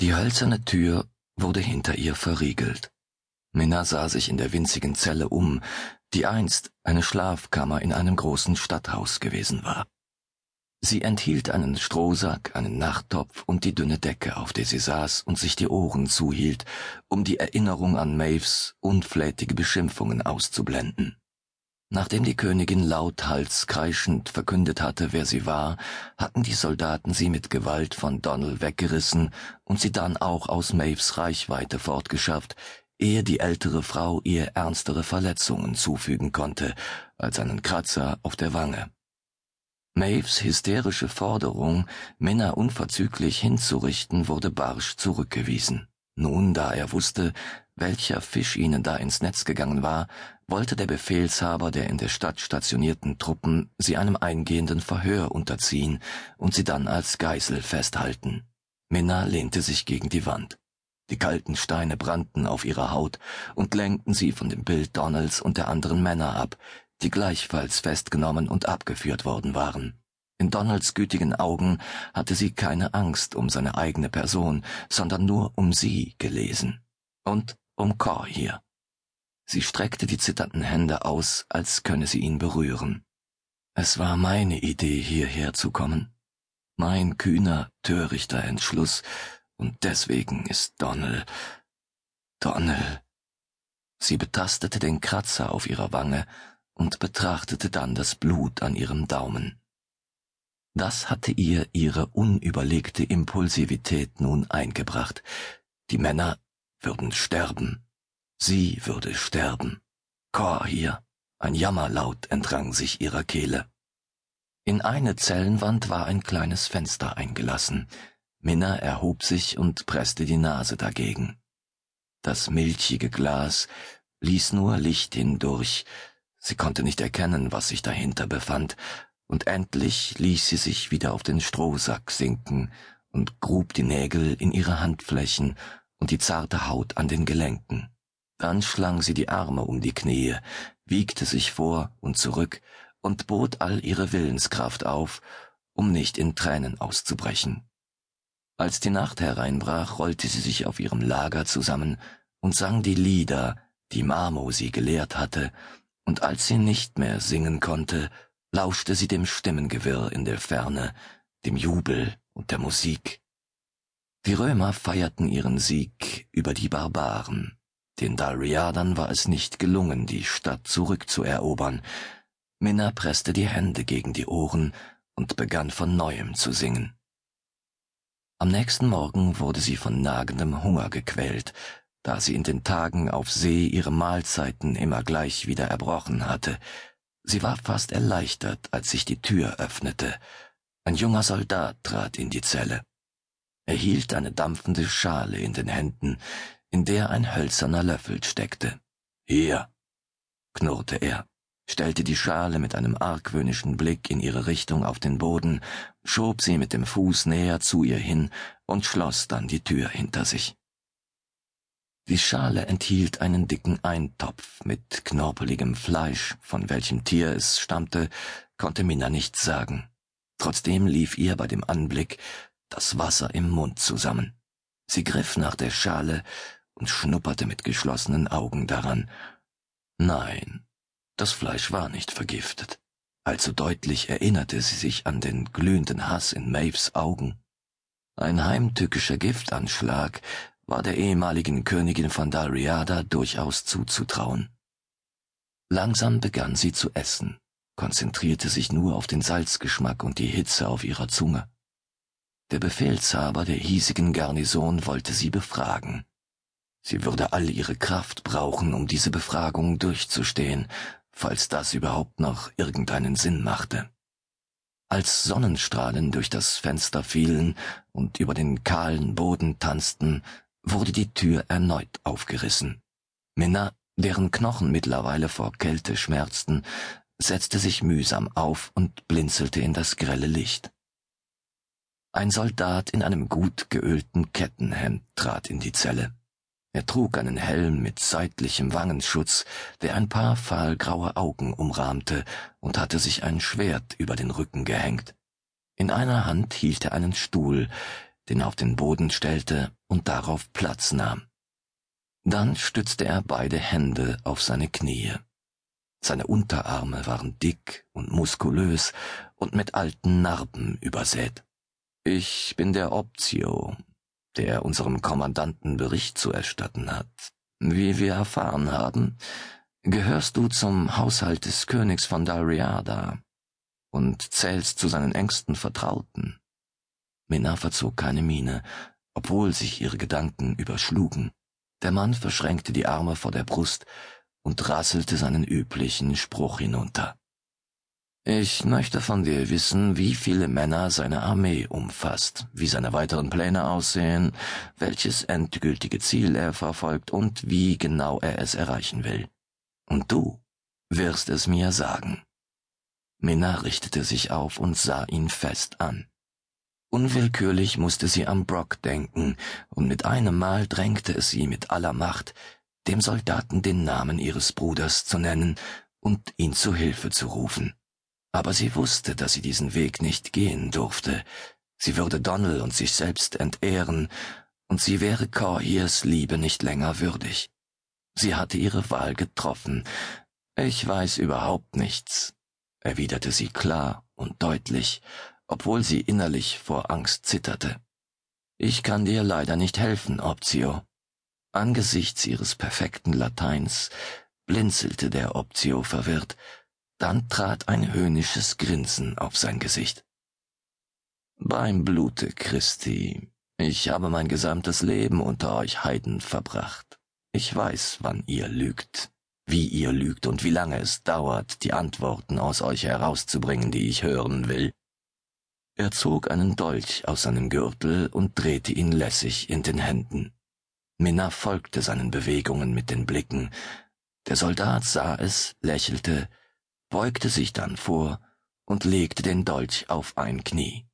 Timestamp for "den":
94.78-95.00, 131.22-131.40, 137.08-137.24, 168.00-168.16, 182.42-182.64, 195.52-195.66, 204.98-205.16, 235.20-235.46, 249.06-249.22, 268.34-268.62, 294.14-294.30, 298.28-298.40, 298.56-298.76, 363.62-363.84, 419.62-419.78, 422.88-423.04, 429.22-429.44